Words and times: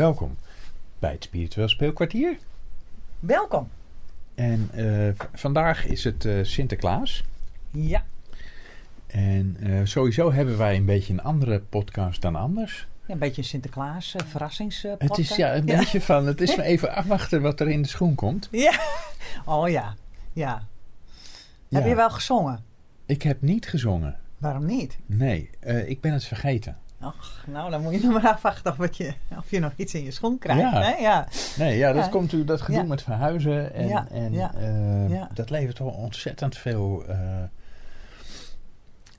Welkom 0.00 0.36
bij 0.98 1.12
het 1.12 1.24
Spiritueel 1.24 1.68
Speelkwartier. 1.68 2.38
Welkom. 3.18 3.68
En 4.34 4.68
eh, 4.72 5.26
vandaag 5.32 5.86
is 5.86 6.04
het 6.04 6.24
eh, 6.24 6.38
Sinterklaas. 6.42 7.24
Ja. 7.70 8.04
En 9.06 9.56
eh, 9.60 9.80
sowieso 9.84 10.32
hebben 10.32 10.58
wij 10.58 10.76
een 10.76 10.84
beetje 10.84 11.12
een 11.12 11.22
andere 11.22 11.60
podcast 11.60 12.22
dan 12.22 12.36
anders. 12.36 12.86
Ja, 13.06 13.12
een 13.12 13.18
beetje 13.18 13.42
een 13.42 13.48
Sinterklaas 13.48 14.14
uh, 14.14 14.26
verrassings. 14.26 14.82
Het 14.82 15.18
is 15.18 15.36
ja, 15.36 15.54
een 15.54 15.64
beetje 15.64 16.00
van, 16.00 16.26
het 16.26 16.40
is 16.40 16.56
maar 16.56 16.66
even 16.66 16.94
afwachten 16.94 17.42
wat 17.42 17.60
er 17.60 17.68
in 17.68 17.82
de 17.82 17.88
schoen 17.88 18.14
komt. 18.14 18.48
Ja. 18.50 18.80
Oh 19.44 19.68
ja. 19.68 19.94
Ja. 20.32 20.62
Heb 21.68 21.82
Ja. 21.82 21.88
je 21.88 21.94
wel 21.94 22.10
gezongen? 22.10 22.64
Ik 23.06 23.22
heb 23.22 23.42
niet 23.42 23.68
gezongen. 23.68 24.18
Waarom 24.38 24.66
niet? 24.66 24.98
Nee, 25.06 25.50
ik 25.86 26.00
ben 26.00 26.12
het 26.12 26.24
vergeten. 26.24 26.76
Och, 27.02 27.44
nou, 27.46 27.70
dan 27.70 27.82
moet 27.82 27.92
je 27.94 28.00
nog 28.08 28.22
maar 28.22 28.32
afwachten 28.32 28.78
of, 28.78 28.96
je, 28.96 29.14
of 29.38 29.50
je 29.50 29.60
nog 29.60 29.72
iets 29.76 29.94
in 29.94 30.04
je 30.04 30.10
schoen 30.10 30.38
krijgt. 30.38 30.60
Ja. 30.60 30.82
Hè? 30.82 30.94
ja. 30.94 31.28
Nee, 31.58 31.76
ja, 31.78 31.92
dat 31.92 32.04
Ja. 32.04 32.10
komt 32.10 32.22
natuurlijk 32.22 32.50
dat 32.50 32.60
gedoe 32.60 32.80
Ja. 32.80 32.86
met 32.88 33.02
verhuizen. 33.02 33.74
En, 33.74 33.88
Ja, 33.88 34.08
en 34.10 34.34
eh, 35.10 35.22
dat 35.34 35.50
levert 35.50 35.78
wel 35.78 35.88
ontzettend 35.88 36.56
veel. 36.56 37.04
eh, 37.08 37.18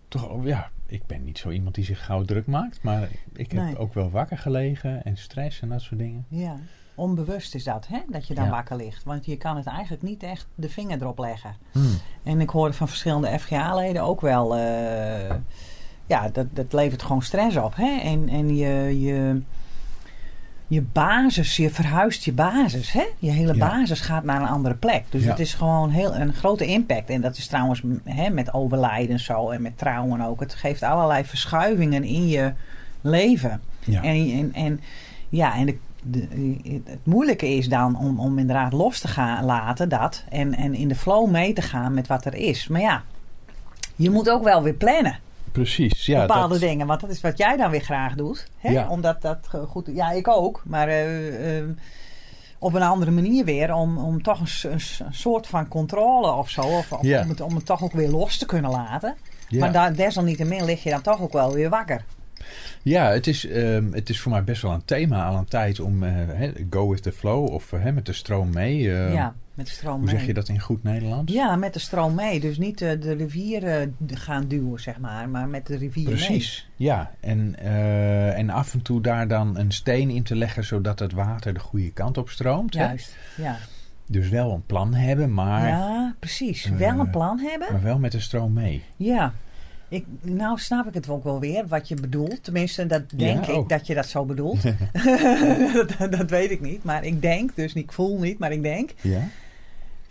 toch, 0.07 0.45
ja, 0.45 0.69
ik 0.85 1.05
ben 1.07 1.23
niet 1.23 1.37
zo 1.37 1.49
iemand 1.49 1.75
die 1.75 1.83
zich 1.85 2.05
gauw 2.05 2.23
druk 2.23 2.45
maakt. 2.47 2.83
Maar 2.83 3.09
ik 3.33 3.51
heb 3.51 3.63
Nee. 3.63 3.77
ook 3.77 3.93
wel 3.93 4.09
wakker 4.09 4.37
gelegen 4.37 5.03
en 5.03 5.17
stress 5.17 5.59
en 5.61 5.69
dat 5.69 5.81
soort 5.81 5.99
dingen. 5.99 6.25
ja. 6.27 6.55
Onbewust 6.95 7.55
is 7.55 7.63
dat, 7.63 7.87
hè? 7.87 7.99
Dat 8.07 8.27
je 8.27 8.33
dan 8.33 8.49
wakker 8.49 8.75
ligt. 8.75 9.03
Want 9.03 9.25
je 9.25 9.37
kan 9.37 9.57
het 9.57 9.65
eigenlijk 9.65 10.01
niet 10.03 10.23
echt 10.23 10.47
de 10.55 10.69
vinger 10.69 11.01
erop 11.01 11.19
leggen. 11.19 11.55
Hmm. 11.71 11.97
En 12.23 12.41
ik 12.41 12.49
hoorde 12.49 12.73
van 12.73 12.87
verschillende 12.87 13.39
FGA-leden 13.39 14.03
ook 14.03 14.21
wel. 14.21 14.57
eh, 14.57 15.35
ja, 16.11 16.29
dat, 16.33 16.45
dat 16.53 16.73
levert 16.73 17.01
gewoon 17.01 17.21
stress 17.21 17.55
op. 17.57 17.75
Hè? 17.75 17.99
En, 17.99 18.29
en 18.29 18.55
je, 18.55 19.01
je, 19.01 19.41
je 20.67 20.81
basis, 20.81 21.55
je 21.57 21.69
verhuist 21.69 22.23
je 22.23 22.33
basis. 22.33 22.91
Hè? 22.91 23.03
Je 23.19 23.31
hele 23.31 23.55
Ja. 23.55 23.69
basis 23.69 23.99
gaat 23.99 24.23
naar 24.23 24.41
een 24.41 24.47
andere 24.47 24.75
plek. 24.75 25.03
Dus 25.09 25.23
Ja. 25.23 25.29
het 25.29 25.39
is 25.39 25.53
gewoon 25.53 25.89
heel, 25.89 26.15
een 26.15 26.33
grote 26.33 26.65
impact. 26.65 27.09
En 27.09 27.21
dat 27.21 27.37
is 27.37 27.47
trouwens 27.47 27.81
hè, 28.03 28.29
met 28.29 28.53
overlijden 28.53 29.11
en 29.11 29.19
zo. 29.19 29.49
En 29.49 29.61
met 29.61 29.77
trouwen 29.77 30.21
ook. 30.21 30.39
Het 30.39 30.53
geeft 30.53 30.83
allerlei 30.83 31.23
verschuivingen 31.25 32.03
in 32.03 32.27
je 32.27 32.53
leven. 33.01 33.61
Ja. 33.79 34.01
En, 34.03 34.31
en, 34.31 34.53
en 34.53 34.79
ja, 35.29 35.55
en 35.55 35.65
de, 35.65 35.77
de- 36.03 36.81
het 36.85 37.05
moeilijke 37.05 37.47
is 37.55 37.67
dan 37.69 37.97
om, 37.97 38.19
om 38.19 38.37
inderdaad 38.39 38.73
los 38.73 38.99
te 38.99 39.07
gaan 39.07 39.45
laten 39.45 39.89
dat. 39.89 40.23
En, 40.29 40.55
en 40.55 40.73
in 40.73 40.87
de 40.87 40.95
flow 40.95 41.29
mee 41.29 41.53
te 41.53 41.61
gaan 41.61 41.93
met 41.93 42.07
wat 42.07 42.25
er 42.25 42.35
is. 42.35 42.67
Maar 42.67 42.81
ja, 42.81 43.03
je 43.95 44.09
moet 44.09 44.29
ook 44.29 44.43
wel 44.43 44.63
weer 44.63 44.73
plannen. 44.73 45.19
Precies, 45.51 46.05
ja. 46.05 46.19
bepaalde 46.21 46.59
dat, 46.59 46.59
dingen. 46.69 46.87
Want 46.87 47.01
dat 47.01 47.09
is 47.09 47.21
wat 47.21 47.37
jij 47.37 47.57
dan 47.57 47.71
weer 47.71 47.81
graag 47.81 48.15
doet. 48.15 48.47
Hè? 48.57 48.69
Ja. 48.71 48.89
Omdat 48.89 49.21
dat 49.21 49.49
goed... 49.67 49.89
Ja, 49.93 50.11
ik 50.11 50.27
ook. 50.27 50.61
Maar 50.65 50.87
eh, 50.87 51.57
eh, 51.59 51.65
op 52.59 52.73
een 52.73 52.81
andere 52.81 53.11
manier 53.11 53.45
weer. 53.45 53.73
Om, 53.73 53.97
om 53.97 54.23
toch 54.23 54.39
een, 54.63 54.79
soort 55.11 55.47
van 55.47 55.67
controle 55.67 56.31
of 56.31 56.49
zo. 56.49 56.61
Of, 56.61 56.91
of 56.91 57.01
Ja. 57.01 57.21
om, 57.21 57.29
het, 57.29 57.41
om 57.41 57.55
het 57.55 57.65
toch 57.65 57.83
ook 57.83 57.91
weer 57.93 58.09
los 58.09 58.37
te 58.37 58.45
kunnen 58.45 58.71
laten. 58.71 59.15
ja. 59.47 59.59
Maar 59.59 59.71
daar, 59.71 59.95
desalniettemin 59.95 60.65
lig 60.65 60.83
je 60.83 60.89
dan 60.89 61.01
toch 61.01 61.21
ook 61.21 61.33
wel 61.33 61.53
weer 61.53 61.69
wakker. 61.69 62.03
ja, 62.81 63.09
het 63.11 63.27
is, 63.27 63.47
ehm, 63.47 63.91
het 63.91 64.09
is 64.09 64.19
voor 64.21 64.31
mij 64.31 64.43
best 64.43 64.61
wel 64.61 64.71
een 64.71 64.85
thema 64.85 65.25
al 65.25 65.35
een 65.35 65.45
tijd 65.45 65.79
om 65.79 66.03
eh, 66.03 66.49
go 66.69 66.89
with 66.89 67.03
the 67.03 67.11
flow 67.11 67.45
of 67.49 67.71
hè, 67.71 67.91
met 67.91 68.05
de 68.05 68.13
stroom 68.13 68.49
mee. 68.53 68.93
eh, 68.95 69.13
ja, 69.13 69.33
met 69.61 69.69
de 69.69 69.75
stroom 69.75 69.95
Hoe 69.95 70.05
mee. 70.05 70.17
zeg 70.17 70.25
je 70.25 70.33
dat 70.33 70.47
in 70.47 70.59
goed 70.59 70.83
Nederlands? 70.83 71.33
Ja, 71.33 71.55
met 71.55 71.73
de 71.73 71.79
stroom 71.79 72.15
mee. 72.15 72.39
Dus 72.39 72.57
niet 72.57 72.81
eh, 72.81 73.01
de 73.01 73.13
rivier 73.13 73.63
eh, 73.63 73.87
gaan 74.07 74.47
duwen, 74.47 74.79
zeg 74.79 74.99
maar. 74.99 75.29
Maar 75.29 75.47
met 75.47 75.67
de 75.67 75.77
rivier 75.77 76.05
mee. 76.05 76.13
Precies, 76.13 76.69
ja. 76.75 77.11
En, 77.19 77.55
eh, 77.59 78.37
en 78.37 78.49
af 78.49 78.73
en 78.73 78.81
toe 78.81 79.01
daar 79.01 79.27
dan 79.27 79.57
een 79.57 79.71
steen 79.71 80.09
in 80.09 80.23
te 80.23 80.35
leggen 80.35 80.63
zodat 80.63 80.99
het 80.99 81.13
water 81.13 81.53
de 81.53 81.59
goede 81.59 81.91
kant 81.91 82.17
op 82.17 82.29
stroomt. 82.29 82.73
hè? 82.73 82.83
Juist, 82.83 83.15
ja. 83.37 83.57
Dus 84.07 84.29
wel 84.29 84.51
een 84.51 84.65
plan 84.65 84.93
hebben, 84.93 85.33
maar, 85.33 85.67
ja, 85.67 86.15
precies. 86.19 86.65
wel 86.65 86.99
een 86.99 87.09
plan 87.09 87.39
hebben. 87.39 87.67
maar 87.71 87.81
wel 87.81 87.99
met 87.99 88.11
de 88.11 88.19
stroom 88.19 88.53
mee. 88.53 88.83
Ja. 88.97 89.33
Ik, 89.91 90.05
nou 90.21 90.59
snap 90.59 90.87
ik 90.87 90.93
het 90.93 91.09
ook 91.09 91.23
wel 91.23 91.39
weer, 91.39 91.67
wat 91.67 91.87
je 91.87 91.95
bedoelt. 91.95 92.43
Tenminste, 92.43 92.85
dat 92.85 93.09
denk 93.09 93.45
Ja, 93.45 93.51
ik 93.51 93.57
oh. 93.59 93.67
dat 93.67 93.87
je 93.87 93.93
dat 93.93 94.07
zo 94.07 94.25
bedoelt. 94.25 94.61
dat, 95.97 96.11
dat 96.11 96.29
weet 96.29 96.51
ik 96.51 96.61
niet. 96.61 96.83
Maar 96.83 97.03
ik 97.03 97.21
denk, 97.21 97.55
dus 97.55 97.73
ik 97.73 97.91
voel 97.91 98.19
niet, 98.19 98.39
maar 98.39 98.51
ik 98.51 98.61
denk... 98.61 98.89
Ja? 99.01 99.27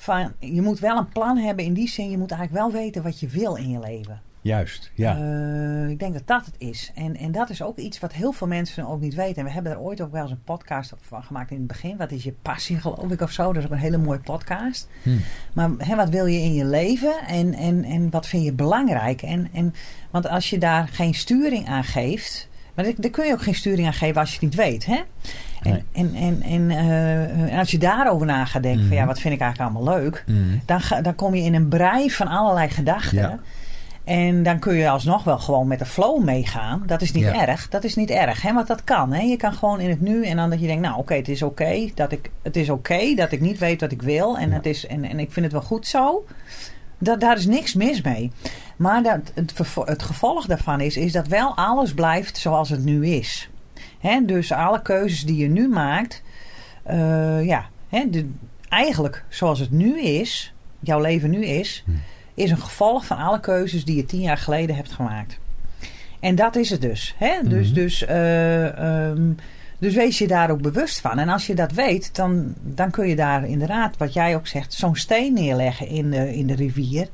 Van, 0.01 0.33
je 0.39 0.63
moet 0.63 0.79
wel 0.79 0.97
een 0.99 1.09
plan 1.09 1.37
hebben 1.37 1.65
in 1.65 1.73
die 1.73 1.89
zin. 1.89 2.11
Je 2.11 2.19
moet 2.19 2.31
eigenlijk 2.31 2.63
wel 2.63 2.81
weten 2.83 3.03
wat 3.03 3.21
je 3.21 3.29
wil 3.29 3.55
in 3.55 3.71
je 3.71 3.79
leven. 3.79 4.21
Juist, 4.43 4.91
ja. 4.95 5.17
Eh, 5.17 5.89
ik 5.91 5.99
denk 5.99 6.13
dat 6.13 6.27
dat 6.27 6.45
het 6.47 6.55
is. 6.59 6.91
En, 6.95 7.17
en 7.17 7.33
dat 7.33 7.51
is 7.51 7.63
ook 7.63 7.77
iets 7.79 7.99
wat 8.01 8.13
heel 8.13 8.33
veel 8.33 8.47
mensen 8.47 8.87
ook 8.87 9.01
niet 9.01 9.15
weten. 9.15 9.37
En 9.37 9.45
we 9.45 9.51
hebben 9.51 9.73
er 9.73 9.81
ooit 9.81 10.01
ook 10.01 10.13
wel 10.13 10.23
eens 10.23 10.31
een 10.31 10.43
podcast 10.45 10.93
van 11.01 11.23
gemaakt 11.23 11.51
in 11.51 11.57
het 11.57 11.67
begin. 11.67 11.97
Wat 11.97 12.11
is 12.13 12.23
je 12.25 12.33
passie, 12.43 12.77
geloof 12.81 13.11
ik, 13.11 13.21
of 13.21 13.31
zo. 13.31 13.47
Dat 13.53 13.57
is 13.57 13.65
ook 13.65 13.71
een 13.75 13.79
hele 13.79 13.99
mooie 13.99 14.19
podcast. 14.21 14.89
Hm. 15.03 15.11
Maar 15.53 15.71
hè, 15.79 15.97
wat 15.97 16.09
wil 16.09 16.27
je 16.27 16.39
in 16.39 16.55
je 16.55 16.65
leven 16.65 17.15
en, 17.27 17.55
en, 17.55 17.85
en 17.85 18.11
wat 18.11 18.27
vind 18.27 18.45
je 18.45 18.53
belangrijk? 18.53 19.23
En, 19.23 19.49
en, 19.53 19.75
want 20.11 20.29
als 20.29 20.51
je 20.51 20.59
daar 20.59 20.89
geen 20.89 21.15
sturing 21.15 21.69
aan 21.69 21.85
geeft. 21.85 22.49
Maar 22.75 22.85
daar- 22.85 22.95
daar 22.97 23.11
kun 23.11 23.27
je 23.27 23.33
ook 23.33 23.43
geen 23.43 23.55
sturing 23.55 23.87
aan 23.87 23.93
geven 23.93 24.21
als 24.21 24.29
je 24.29 24.35
het 24.35 24.45
niet 24.45 24.55
weet. 24.55 24.87
Hè? 24.87 25.01
En, 25.63 25.71
Nee. 25.73 25.83
en, 25.93 26.15
en, 26.15 26.43
en, 26.43 26.71
eh, 26.71 27.53
en 27.53 27.59
als 27.59 27.71
je 27.71 27.79
daarover 27.79 28.27
na 28.27 28.45
gaat 28.45 28.63
denken: 28.63 28.83
van 28.87 28.93
ja, 28.95 28.99
Mhm. 28.99 29.07
wat 29.07 29.21
vind 29.21 29.35
ik 29.35 29.41
eigenlijk 29.41 29.73
allemaal 29.75 29.95
leuk? 29.99 30.23
Hm. 30.27 30.33
Dan, 30.67 30.81
ga, 30.81 31.01
dan 31.01 31.15
kom 31.15 31.35
je 31.35 31.43
in 31.43 31.55
een 31.55 31.69
brei 31.69 32.11
van 32.11 32.27
allerlei 32.29 32.69
gedachten. 32.69 33.19
Ja. 33.19 33.39
En 34.05 34.43
dan 34.43 34.59
kun 34.59 34.75
je 34.75 34.89
alsnog 34.89 35.25
wel 35.25 35.39
gewoon 35.39 35.67
met 35.67 35.79
de 35.79 35.85
flow 35.87 36.23
meegaan. 36.25 36.83
Dat 36.87 37.03
is 37.03 37.13
niet 37.13 37.25
Ja. 37.25 37.47
erg. 37.47 37.69
Dat 37.69 37.85
is 37.85 37.95
niet 37.95 38.11
erg. 38.11 38.43
Hè? 38.43 38.53
Want 38.53 38.67
dat 38.67 38.85
kan. 38.85 39.13
Hè? 39.13 39.21
Je 39.23 39.37
kan 39.37 39.53
gewoon 39.53 39.81
in 39.81 39.89
het 39.91 40.01
nu. 40.01 40.25
En 40.27 40.37
dan 40.37 40.51
dat 40.51 40.61
je 40.61 40.67
denkt, 40.67 40.83
nou 40.83 40.99
oké, 40.99 41.15
het 41.15 41.29
is 41.29 41.43
oké. 41.43 41.89
dat 41.95 42.13
ik 42.13 42.31
het 42.43 42.57
is 42.57 42.71
oké 42.71 43.15
dat 43.15 43.33
ik 43.33 43.41
niet 43.41 43.59
weet 43.59 43.81
wat 43.81 43.93
ik 43.93 44.03
wil. 44.03 44.39
En, 44.39 44.49
Ja. 44.49 44.55
het 44.55 44.67
is, 44.67 44.87
en, 44.87 45.05
en 45.05 45.19
ik 45.19 45.33
vind 45.33 45.45
het 45.45 45.55
wel 45.55 45.63
goed 45.65 45.87
zo. 45.87 46.25
Dat, 46.99 47.21
daar 47.21 47.37
is 47.37 47.47
niks 47.47 47.75
mis 47.75 48.03
mee. 48.03 48.33
Maar 48.77 49.03
dat, 49.03 49.21
het, 49.35 49.53
het 49.85 50.03
gevolg 50.03 50.47
daarvan 50.47 50.81
is, 50.81 50.97
is 50.97 51.13
dat 51.13 51.27
wel 51.27 51.57
alles 51.57 51.95
blijft 51.95 52.37
zoals 52.39 52.69
het 52.69 52.85
nu 52.85 53.07
is. 53.07 53.50
Hè? 54.01 54.25
Dus 54.25 54.53
alle 54.53 54.83
keuzes 54.83 55.25
die 55.25 55.37
je 55.37 55.49
nu 55.49 55.69
maakt. 55.69 56.23
eh, 56.83 57.45
ja, 57.47 57.69
hè? 57.89 58.11
De, 58.11 58.29
eigenlijk 58.69 59.25
zoals 59.29 59.59
het 59.59 59.71
nu 59.71 60.01
is. 60.01 60.53
Jouw 60.81 61.01
leven 61.01 61.31
nu 61.31 61.45
is 61.45 61.83
Hm. 61.87 61.91
is 62.35 62.51
een 62.51 62.59
gevolg 62.61 63.05
van 63.07 63.17
alle 63.17 63.41
keuzes 63.41 63.85
die 63.85 63.97
je 63.97 64.05
tien 64.07 64.21
jaar 64.21 64.37
geleden 64.39 64.77
hebt 64.77 64.93
gemaakt. 64.93 65.39
En 66.21 66.35
dat 66.35 66.57
is 66.57 66.71
het 66.71 66.81
dus. 66.81 67.15
Hè? 67.19 67.33
Dus, 67.45 67.67
Mhm. 67.67 67.75
dus, 67.75 68.05
eh, 68.05 69.09
ehm, 69.09 69.23
dus 69.79 69.95
wees 69.95 70.19
je 70.19 70.27
daar 70.27 70.51
ook 70.51 70.61
bewust 70.63 71.01
van. 71.01 71.19
En 71.19 71.29
als 71.29 71.47
je 71.47 71.55
dat 71.55 71.73
weet, 71.73 72.15
dan, 72.17 72.55
dan 72.63 72.91
kun 72.91 73.09
je 73.09 73.17
daar 73.17 73.49
inderdaad, 73.49 73.97
wat 73.97 74.13
jij 74.13 74.35
ook 74.37 74.47
zegt, 74.47 74.73
zo'n 74.73 74.97
steen 74.97 75.33
neerleggen 75.33 75.87
in 75.87 76.11
de, 76.11 76.35
in 76.37 76.47
de 76.47 76.55
rivier. 76.55 77.09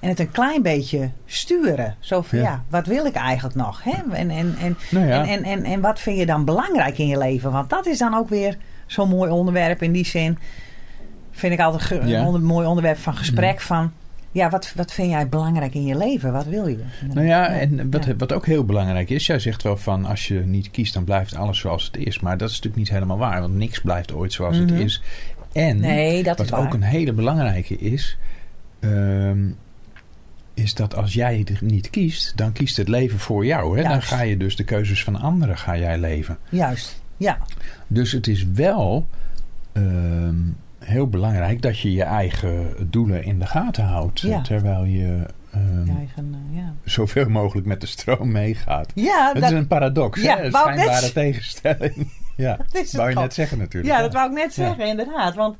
En 0.00 0.08
het 0.08 0.18
een 0.20 0.30
klein 0.30 0.62
beetje 0.62 1.10
sturen. 1.26 1.94
Zo 1.98 2.20
van, 2.22 2.38
Ja. 2.38 2.44
ja, 2.44 2.62
wat 2.68 2.86
wil 2.86 3.04
ik 3.06 3.14
eigenlijk 3.14 3.54
nog? 3.56 3.82
Hè? 3.84 4.14
En, 4.14 4.30
en, 4.30 4.54
en, 4.60 4.76
Nou 4.90 5.06
ja, 5.06 5.26
en, 5.26 5.28
en, 5.28 5.44
en, 5.44 5.64
en 5.64 5.80
wat 5.80 6.00
vind 6.00 6.18
je 6.18 6.26
dan 6.26 6.44
belangrijk 6.44 6.98
in 6.98 7.06
je 7.06 7.18
leven? 7.18 7.52
Want 7.52 7.70
dat 7.70 7.86
is 7.86 7.98
dan 7.98 8.14
ook 8.14 8.28
weer 8.28 8.56
zo'n 8.86 9.08
mooi 9.08 9.30
onderwerp 9.30 9.82
in 9.82 9.92
die 9.92 10.06
zin. 10.06 10.38
Vind 11.30 11.52
ik 11.52 11.60
altijd 11.60 12.08
Ja. 12.08 12.20
een 12.20 12.26
onder- 12.26 12.40
mooi 12.42 12.66
onderwerp 12.66 12.98
van 12.98 13.14
gesprek. 13.16 13.60
Van 13.60 13.92
ja, 14.32 14.50
wat, 14.50 14.72
wat 14.76 14.92
vind 14.92 15.10
jij 15.10 15.28
belangrijk 15.28 15.74
in 15.74 15.84
je 15.84 15.96
leven? 15.96 16.32
Wat 16.32 16.44
wil 16.46 16.66
je? 16.66 16.78
nou 17.12 17.26
ja, 17.26 17.48
en 17.48 17.90
wat, 17.90 18.06
wat 18.18 18.32
ook 18.32 18.46
heel 18.46 18.64
belangrijk 18.64 19.10
is, 19.10 19.26
jij 19.26 19.38
zegt 19.38 19.62
wel 19.62 19.76
van 19.76 20.04
als 20.04 20.28
je 20.28 20.40
niet 20.40 20.70
kiest, 20.70 20.94
dan 20.94 21.04
blijft 21.04 21.34
alles 21.36 21.58
zoals 21.58 21.84
het 21.84 21.96
is. 21.96 22.20
Maar 22.20 22.36
dat 22.38 22.48
is 22.48 22.54
natuurlijk 22.54 22.82
niet 22.82 22.90
helemaal 22.92 23.18
waar, 23.18 23.40
want 23.40 23.54
niks 23.54 23.80
blijft 23.80 24.12
ooit 24.12 24.32
zoals 24.32 24.58
Mhm. 24.58 24.68
het 24.68 24.80
is. 24.80 25.02
En 25.52 25.80
Nee, 25.80 26.22
dat 26.22 26.40
is 26.40 26.50
wat 26.50 26.58
waar. 26.58 26.68
ook 26.68 26.74
een 26.74 26.82
hele 26.82 27.12
belangrijke 27.12 27.76
is, 27.78 28.18
ehm, 28.80 29.38
is 30.54 30.74
dat 30.74 30.96
als 30.96 31.14
jij 31.14 31.38
het 31.38 31.60
niet 31.60 31.90
kiest, 31.90 32.36
dan 32.36 32.52
kiest 32.52 32.76
het 32.76 32.88
leven 32.88 33.18
voor 33.18 33.46
jou. 33.46 33.78
Hè? 33.78 33.88
Dan 33.88 34.02
ga 34.02 34.20
je 34.20 34.36
dus 34.36 34.56
de 34.56 34.64
keuzes 34.64 35.04
van 35.04 35.16
anderen 35.16 35.58
ga 35.58 35.76
jij 35.76 35.98
leven. 35.98 36.38
Juist, 36.48 37.02
ja. 37.16 37.38
Dus 37.86 38.12
het 38.12 38.26
is 38.26 38.46
wel 38.46 39.06
ehm, 39.72 40.36
heel 40.78 41.08
belangrijk 41.08 41.62
dat 41.62 41.78
je 41.78 41.92
je 41.92 42.02
eigen 42.02 42.74
doelen 42.90 43.24
in 43.24 43.38
de 43.38 43.46
gaten 43.46 43.84
houdt. 43.84 44.20
Ja. 44.20 44.40
Terwijl 44.40 44.84
je 44.84 45.26
ehm, 45.50 45.96
eigen, 45.96 46.34
eh, 46.50 46.56
ja. 46.56 46.74
zoveel 46.84 47.28
mogelijk 47.28 47.66
met 47.66 47.80
de 47.80 47.86
stroom 47.86 48.30
meegaat. 48.32 48.92
Ja, 48.94 49.32
dat, 49.34 49.42
is 49.42 49.50
een 49.50 49.66
paradox, 49.66 50.22
Ja, 50.22 50.36
hè? 50.36 50.44
een 50.44 50.50
net 50.50 50.54
schijnbare 50.54 51.12
tegenstelling. 51.12 52.12
ja, 52.36 52.56
dat 52.72 52.90
wou 52.90 53.08
je 53.08 53.14
net 53.14 53.34
zeggen 53.34 53.58
natuurlijk. 53.58 53.94
Ja, 53.94 54.00
dat 54.00 54.12
wou 54.12 54.30
ik 54.30 54.36
net 54.36 54.52
zeggen, 54.52 54.86
inderdaad. 54.86 55.34
Want, 55.34 55.56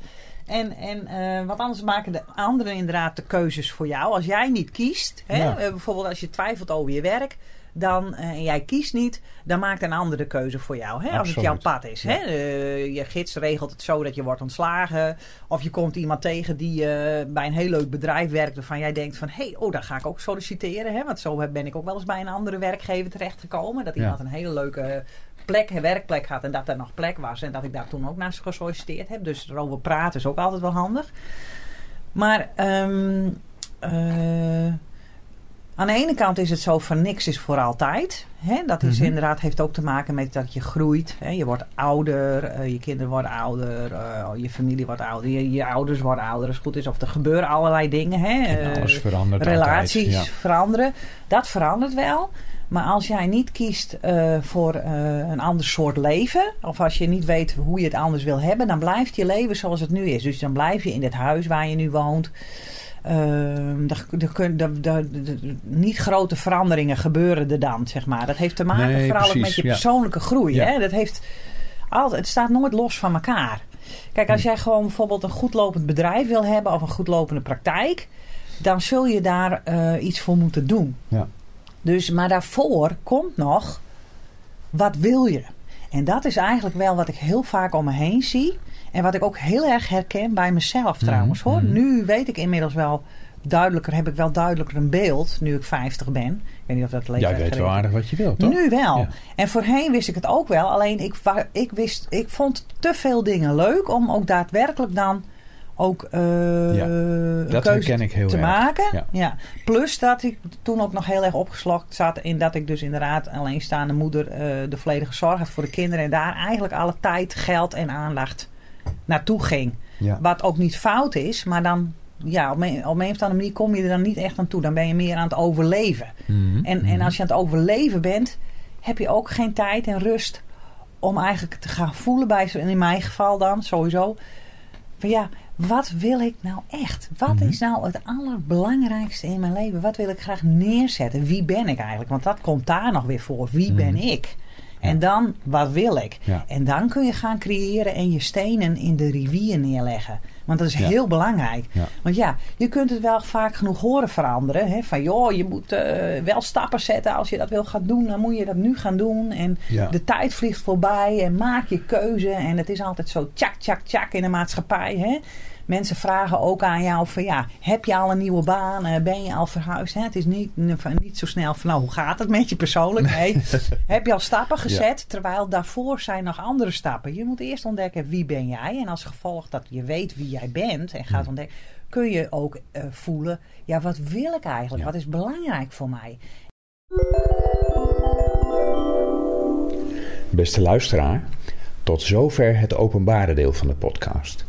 en, 0.47 0.77
en, 0.77 1.07
eh, 1.07 1.47
want 1.47 1.61
anders 1.61 1.83
maken 1.83 2.13
de 2.13 2.23
anderen 2.35 2.73
inderdaad 2.75 3.17
de 3.17 3.23
keuzes 3.23 3.73
voor 3.73 3.87
jou. 3.87 4.13
Als 4.15 4.25
jij 4.25 4.49
niet 4.49 4.71
kiest, 4.71 5.23
hè, 5.27 5.37
Ja. 5.37 5.57
eh, 5.59 5.69
bijvoorbeeld 5.71 6.07
als 6.07 6.21
je 6.21 6.31
twijfelt 6.31 6.71
over 6.71 6.91
je 6.93 7.01
werk, 7.01 7.37
dan, 7.72 8.14
eh, 8.14 8.28
en 8.28 8.43
jij 8.43 8.61
kiest 8.61 8.93
niet, 8.93 9.22
dan 9.44 9.58
maakt 9.58 9.82
een 9.82 9.93
ander 9.93 10.19
de 10.19 10.26
keuze 10.26 10.58
voor 10.58 10.76
jou. 10.76 11.05
Hè, 11.05 11.19
als 11.19 11.34
het 11.34 11.44
jouw 11.44 11.56
pad 11.56 11.84
is. 11.84 12.02
Ja. 12.02 12.11
Hè. 12.11 12.17
Eh, 12.17 12.94
je 12.94 13.05
gids 13.05 13.34
regelt 13.37 13.70
het 13.70 13.82
zo 13.82 14.02
dat 14.02 14.14
je 14.14 14.22
wordt 14.22 14.40
ontslagen. 14.40 15.17
Of 15.49 15.62
je 15.62 15.70
komt 15.70 15.96
iemand 15.96 16.22
tegen 16.22 16.56
die 16.56 16.87
eh, 16.87 17.26
bij 17.28 17.46
een 17.46 17.52
heel 17.52 17.69
leuk 17.69 17.90
bedrijf 17.90 18.31
werkt. 18.31 18.55
Waarvan 18.55 18.78
jij 18.78 18.93
denkt 18.93 19.17
van, 19.17 19.28
hé, 19.28 19.44
hey, 19.44 19.56
oh, 19.58 19.72
daar 19.72 19.82
ga 19.82 19.96
ik 19.96 20.06
ook 20.06 20.20
solliciteren. 20.20 20.94
Hè, 20.94 21.05
want 21.05 21.20
zo 21.20 21.49
ben 21.49 21.67
ik 21.67 21.76
ook 21.76 21.84
wel 21.84 21.94
eens 21.94 22.05
bij 22.05 22.20
een 22.20 22.28
andere 22.28 22.58
werkgever 22.58 23.11
terechtgekomen. 23.11 23.84
Dat 23.84 23.94
Ja. 23.94 24.00
iemand 24.00 24.20
een 24.20 24.26
hele 24.26 24.52
leuke 24.52 25.05
plek, 25.44 25.70
werkplek 25.70 26.26
had 26.26 26.44
en 26.44 26.50
dat 26.50 26.69
er 26.69 26.76
nog 26.76 26.94
plek 26.94 27.19
was. 27.19 27.43
En 27.43 27.52
dat 27.52 27.64
ik 27.64 27.72
daar 27.72 27.88
toen 27.88 28.08
ook 28.08 28.17
naar 28.17 28.32
gesolliciteerd 28.32 29.08
heb. 29.08 29.25
Dus 29.25 29.49
erover 29.50 29.78
praten 29.78 30.20
is 30.20 30.26
ook 30.26 30.38
altijd 30.38 30.61
wel 30.61 30.72
handig. 30.72 31.11
Maar 32.12 32.50
ehm, 32.55 33.28
eh, 33.78 34.72
aan 35.81 35.87
de 35.87 35.93
ene 35.93 36.15
kant 36.15 36.38
is 36.38 36.50
het 36.50 36.61
zo 36.61 36.79
van 36.79 37.03
niks 37.03 37.27
is 37.29 37.38
voor 37.38 37.59
altijd. 37.59 38.27
Hè? 38.38 38.62
Dat 38.67 38.82
is 38.82 38.97
Mhm. 38.97 39.06
inderdaad, 39.06 39.41
heeft 39.41 39.61
ook 39.61 39.73
te 39.73 39.82
maken 39.82 40.15
met 40.15 40.32
dat 40.32 40.53
je 40.53 40.61
groeit. 40.61 41.17
Hè? 41.19 41.29
Je 41.31 41.44
wordt 41.44 41.65
ouder, 41.75 42.44
eh, 42.44 42.69
je 42.69 42.79
kinderen 42.79 43.09
worden 43.12 43.31
ouder, 43.31 43.93
eh, 43.93 44.29
je 44.37 44.50
familie 44.50 44.87
wordt 44.87 45.00
ouder, 45.00 45.31
je, 45.31 45.50
je 45.50 45.67
ouders 45.67 46.00
worden 46.00 46.25
ouder 46.25 46.47
als 46.47 46.56
het 46.56 46.65
goed 46.65 46.77
is. 46.77 46.87
Of 46.87 47.00
er 47.00 47.06
gebeuren 47.09 47.49
allerlei 47.49 47.88
dingen. 47.88 48.21
Hè? 48.21 48.43
Eh, 48.43 48.77
alles 48.77 48.99
verandert 48.99 49.43
relaties 49.43 50.06
altijd. 50.06 50.27
Ja. 50.27 50.32
veranderen. 50.32 50.93
Dat 51.27 51.49
verandert 51.49 51.94
wel. 51.94 52.31
Maar 52.69 52.85
als 52.85 53.06
jij 53.06 53.27
niet 53.27 53.53
kiest 53.53 53.99
voor 54.41 54.75
een 54.75 55.41
ander 55.41 55.65
soort 55.65 55.97
leven, 55.97 56.53
of 56.62 56.81
als 56.81 56.99
je 56.99 57.09
niet 57.09 57.25
weet 57.25 57.56
hoe 57.65 57.79
je 57.79 57.85
het 57.85 57.94
anders 57.94 58.25
wil 58.25 58.41
hebben, 58.41 58.67
dan 58.67 58.79
blijft 58.79 59.17
je 59.17 59.27
leven 59.27 59.56
zoals 59.56 59.81
het 59.81 59.91
nu 59.91 60.05
is. 60.05 60.23
Dus 60.23 60.38
dan 60.38 60.53
blijf 60.53 60.85
je 60.85 60.93
in 60.93 61.00
dit 61.00 61.12
huis 61.12 61.47
waar 61.47 61.69
je 61.69 61.77
nu 61.77 61.91
woont. 61.91 62.31
Ehm, 63.02 63.87
niet 65.62 65.97
grote 65.97 66.37
veranderingen 66.37 66.97
gebeuren 66.97 67.50
er 67.50 67.58
dan, 67.58 67.87
zeg 67.87 68.06
maar. 68.06 68.26
Dat 68.26 68.37
heeft 68.37 68.56
te 68.56 68.64
maken 68.64 68.87
Nee, 68.87 69.06
vooral 69.06 69.29
precies, 69.31 69.43
met 69.43 69.55
je 69.55 69.62
ja. 69.62 69.69
persoonlijke 69.69 70.20
groei. 70.20 70.55
Ja. 70.55 70.64
Hè? 70.67 70.79
Dat 70.79 70.91
heeft 70.91 71.23
altijd, 71.88 72.20
het 72.20 72.29
staat 72.31 72.49
nooit 72.49 72.73
los 72.73 72.99
van 72.99 73.14
elkaar. 73.14 73.61
Kijk, 74.12 74.26
Hm. 74.26 74.32
als 74.32 74.43
jij 74.43 74.56
gewoon 74.56 74.82
bijvoorbeeld 74.82 75.23
een 75.23 75.31
goed 75.31 75.55
lopend 75.55 75.87
bedrijf 75.87 76.29
wil 76.29 76.44
hebben 76.44 76.73
of 76.73 76.82
een 76.82 76.88
goed 76.88 77.08
lopende 77.08 77.41
praktijk, 77.41 78.08
dan 78.58 78.81
zul 78.81 79.06
je 79.06 79.20
daar 79.20 79.61
eh, 79.64 80.05
iets 80.05 80.20
voor 80.20 80.37
moeten 80.37 80.67
doen. 80.67 80.96
Ja. 81.08 81.26
Dus, 81.82 82.11
maar 82.11 82.29
daarvoor 82.29 82.96
komt 83.03 83.37
nog, 83.37 83.81
wat 84.70 84.96
wil 84.96 85.25
je? 85.25 85.43
En 85.91 86.05
dat 86.05 86.25
is 86.25 86.37
eigenlijk 86.37 86.76
wel 86.76 86.96
wat 86.96 87.08
ik 87.08 87.14
heel 87.17 87.43
vaak 87.43 87.75
om 87.75 87.85
me 87.85 87.93
heen 87.93 88.23
zie. 88.23 88.58
En 88.91 89.03
wat 89.03 89.15
ik 89.15 89.25
ook 89.25 89.39
heel 89.39 89.67
erg 89.67 89.89
herken 89.89 90.35
bij 90.35 90.53
mezelf 90.53 90.99
trouwens 90.99 91.41
hoor. 91.43 91.63
mhm. 91.63 91.73
Nu 91.73 92.05
weet 92.05 92.29
ik 92.29 92.37
inmiddels 92.39 92.75
wel 92.75 93.03
duidelijker, 93.43 93.95
heb 93.95 94.09
ik 94.09 94.15
wel 94.15 94.33
duidelijker 94.33 94.77
een 94.77 94.91
beeld, 94.91 95.39
nu 95.41 95.55
ik 95.55 95.65
50 95.65 96.09
ben. 96.09 96.43
Ik 96.45 96.63
weet 96.67 96.77
niet 96.77 96.85
of 96.85 96.91
dat 96.91 97.09
leeftijd 97.09 97.37
Jij 97.37 97.45
weet 97.45 97.57
wel 97.57 97.69
aardig 97.69 97.91
wat 97.91 98.09
je 98.09 98.17
wilt, 98.17 98.39
toch? 98.39 98.51
nu 98.51 98.69
wel. 98.69 98.99
Ja. 98.99 99.09
En 99.37 99.49
voorheen 99.49 99.93
wist 99.93 100.09
ik 100.09 100.15
het 100.15 100.27
ook 100.27 100.49
wel. 100.49 100.71
Alleen 100.71 100.99
ik, 100.99 101.15
ik, 101.53 101.71
wist, 101.73 102.07
ik 102.09 102.29
vond 102.29 102.67
te 102.79 102.95
veel 102.95 103.23
dingen 103.23 103.55
leuk 103.55 103.89
om 103.89 104.11
ook 104.11 104.27
daadwerkelijk 104.27 104.95
dan 104.95 105.25
ook 105.75 106.03
eh, 106.03 106.21
een 106.21 107.47
dat 107.51 107.63
keuze 107.63 107.93
ik 107.93 108.13
heel 108.13 108.29
te 108.29 108.37
erg. 108.37 108.47
maken. 108.47 108.85
Ja. 108.93 109.07
Ja. 109.11 109.37
Plus 109.65 109.99
dat 109.99 110.23
ik 110.23 110.39
toen 110.63 110.81
ook 110.81 110.93
nog 110.93 111.07
heel 111.07 111.25
erg 111.25 111.35
opgeslokt 111.35 111.95
zat 111.95 112.19
in 112.19 112.39
dat 112.39 112.55
ik 112.55 112.67
dus 112.67 112.83
inderdaad 112.83 113.29
alleenstaande 113.29 113.93
moeder 113.93 114.29
eh, 114.29 114.39
de 114.69 114.77
volledige 114.77 115.13
zorg 115.15 115.39
had 115.39 115.49
voor 115.51 115.63
de 115.63 115.71
kinderen. 115.71 116.05
En 116.05 116.11
daar 116.11 116.35
eigenlijk 116.35 116.73
alle 116.73 116.95
tijd, 117.01 117.35
geld 117.35 117.75
en 117.75 117.91
aandacht 117.91 118.49
naartoe 119.11 119.43
ging. 119.45 119.73
Ja. 119.99 120.19
Wat 120.23 120.43
ook 120.43 120.57
niet 120.57 120.77
fout 120.77 121.15
is, 121.15 121.45
maar 121.45 121.62
dan 121.62 121.93
ja, 122.25 122.53
op 122.53 122.61
een, 122.62 122.87
op 122.87 122.99
een 123.01 123.11
of 123.11 123.23
andere 123.23 123.35
manier 123.35 123.53
kom 123.53 123.75
je 123.75 123.83
er 123.83 123.89
dan 123.89 124.03
niet 124.03 124.17
echt 124.17 124.39
aan 124.39 124.47
toe. 124.49 124.61
Dan 124.61 124.75
ben 124.75 124.89
je 124.89 124.95
meer 124.95 125.17
aan 125.17 125.23
het 125.23 125.35
overleven. 125.35 126.07
Mhm, 126.27 126.65
En, 126.65 126.79
mhm. 126.79 126.87
en 126.87 127.01
als 127.01 127.17
je 127.17 127.23
aan 127.23 127.29
het 127.29 127.37
overleven 127.37 128.01
bent, 128.01 128.39
heb 128.81 128.99
je 128.99 129.09
ook 129.09 129.31
geen 129.31 129.53
tijd 129.53 129.87
en 129.87 129.99
rust 129.99 130.43
om 130.99 131.19
eigenlijk 131.19 131.55
te 131.55 131.69
gaan 131.69 131.95
voelen 131.95 132.29
bij, 132.29 132.51
in 132.53 132.79
mijn 132.79 133.03
geval 133.03 133.39
dan 133.39 133.62
sowieso, 133.62 134.17
van 134.99 135.09
ja, 135.11 135.29
wat 135.56 135.91
wil 135.91 136.21
ik 136.21 136.35
nou 136.41 136.59
echt? 136.69 137.11
Wat 137.19 137.35
Mhm. 137.35 137.49
is 137.49 137.59
nou 137.59 137.87
het 137.87 138.01
allerbelangrijkste 138.05 139.27
in 139.27 139.41
mijn 139.41 139.53
leven? 139.53 139.81
Wat 139.81 139.97
wil 139.97 140.09
ik 140.09 140.21
graag 140.21 140.43
neerzetten? 140.43 141.25
Wie 141.25 141.43
ben 141.45 141.69
ik 141.69 141.79
eigenlijk? 141.79 142.11
Want 142.11 142.23
dat 142.23 142.41
komt 142.41 142.67
daar 142.67 142.93
nog 142.93 143.05
weer 143.05 143.21
voor. 143.21 143.49
Wie 143.53 143.73
ben 143.73 143.95
Mhm. 143.95 144.03
ik? 144.09 144.37
En 144.81 144.99
dan, 144.99 145.35
wat 145.43 145.71
wil 145.71 145.97
ik? 145.97 146.19
Ja. 146.23 146.44
En 146.49 146.65
dan 146.65 146.88
kun 146.88 147.05
je 147.06 147.12
gaan 147.12 147.38
creëren 147.38 147.94
en 147.94 148.11
je 148.12 148.21
stenen 148.21 148.77
in 148.77 148.97
de 148.97 149.11
rivier 149.11 149.59
neerleggen. 149.59 150.21
Want 150.44 150.59
dat 150.59 150.69
is 150.69 150.75
Ja. 150.79 150.87
heel 150.88 151.06
belangrijk. 151.06 151.65
Ja. 151.73 151.85
Want 152.03 152.17
ja, 152.17 152.37
je 152.56 152.69
kunt 152.69 152.91
het 152.91 153.00
wel 153.00 153.21
vaak 153.21 153.55
genoeg 153.55 153.81
horen 153.81 154.09
veranderen. 154.09 154.69
Hè? 154.71 154.82
Van 154.82 155.03
joh, 155.03 155.32
je 155.32 155.44
moet 155.44 155.73
eh, 155.73 156.23
wel 156.23 156.41
stappen 156.41 156.81
zetten. 156.81 157.15
Als 157.15 157.31
je 157.31 157.38
dat 157.38 157.49
wil 157.50 157.65
gaan 157.65 157.85
doen, 157.87 158.06
dan 158.06 158.21
moet 158.21 158.38
je 158.38 158.44
dat 158.44 158.55
nu 158.56 158.77
gaan 158.77 158.97
doen. 158.97 159.31
En 159.31 159.59
de 159.91 160.05
tijd 160.05 160.35
vliegt 160.35 160.61
voorbij 160.61 161.25
en 161.25 161.35
maak 161.35 161.69
je 161.69 161.85
keuze. 161.85 162.31
En 162.31 162.56
het 162.56 162.69
is 162.69 162.81
altijd 162.82 163.09
zo 163.09 163.31
tjak, 163.35 163.55
tjak, 163.59 163.81
tjak 163.81 164.12
in 164.12 164.23
de 164.23 164.29
maatschappij. 164.29 164.97
Hè? 164.99 165.19
Mensen 165.70 165.96
vragen 165.96 166.40
ook 166.40 166.62
aan 166.62 166.82
jou 166.82 167.06
van 167.06 167.22
ja, 167.22 167.46
heb 167.61 167.84
je 167.84 167.96
al 167.96 168.11
een 168.11 168.19
nieuwe 168.19 168.44
baan? 168.44 168.84
Eh, 168.84 169.02
Ben 169.02 169.22
je 169.22 169.34
al 169.34 169.46
verhuisd? 169.46 169.94
Hè? 169.94 170.02
Het 170.02 170.17
is 170.17 170.25
niet, 170.25 170.56
niet 171.00 171.19
zo 171.19 171.26
snel 171.26 171.55
van 171.55 171.70
nou, 171.70 171.82
hoe 171.82 171.93
gaat 171.93 172.19
het 172.19 172.28
met 172.28 172.49
je 172.49 172.56
persoonlijk? 172.56 173.11
Nee, 173.11 173.43
heb 173.87 174.06
je 174.06 174.12
al 174.12 174.19
stappen 174.19 174.58
gezet? 174.58 175.08
Terwijl 175.08 175.49
daarvoor 175.49 176.00
zijn 176.00 176.25
nog 176.25 176.40
andere 176.40 176.70
stappen. 176.70 177.14
Je 177.14 177.25
moet 177.25 177.40
eerst 177.40 177.64
ontdekken 177.64 178.08
wie 178.08 178.25
ben 178.25 178.49
jij. 178.49 178.78
En 178.81 178.88
als 178.88 179.05
gevolg 179.05 179.49
dat 179.49 179.67
je 179.69 179.82
weet 179.82 180.17
wie 180.17 180.28
jij 180.28 180.50
bent 180.52 180.93
en 180.93 181.05
gaat 181.05 181.26
ontdekken, 181.26 181.56
kun 181.88 182.11
je 182.11 182.26
ook 182.31 182.58
eh, 182.70 182.82
voelen, 182.90 183.40
ja, 183.64 183.81
wat 183.81 183.99
wil 183.99 184.34
ik 184.34 184.44
eigenlijk? 184.44 184.84
Ja. 184.84 184.90
Wat 184.90 185.00
is 185.00 185.06
belangrijk 185.06 185.72
voor 185.72 185.88
mij? 185.88 186.19
Beste 190.31 190.61
luisteraar, 190.61 191.25
tot 191.82 192.02
zover 192.02 192.58
het 192.58 192.75
openbare 192.75 193.34
deel 193.34 193.52
van 193.52 193.67
de 193.67 193.75
podcast. 193.75 194.49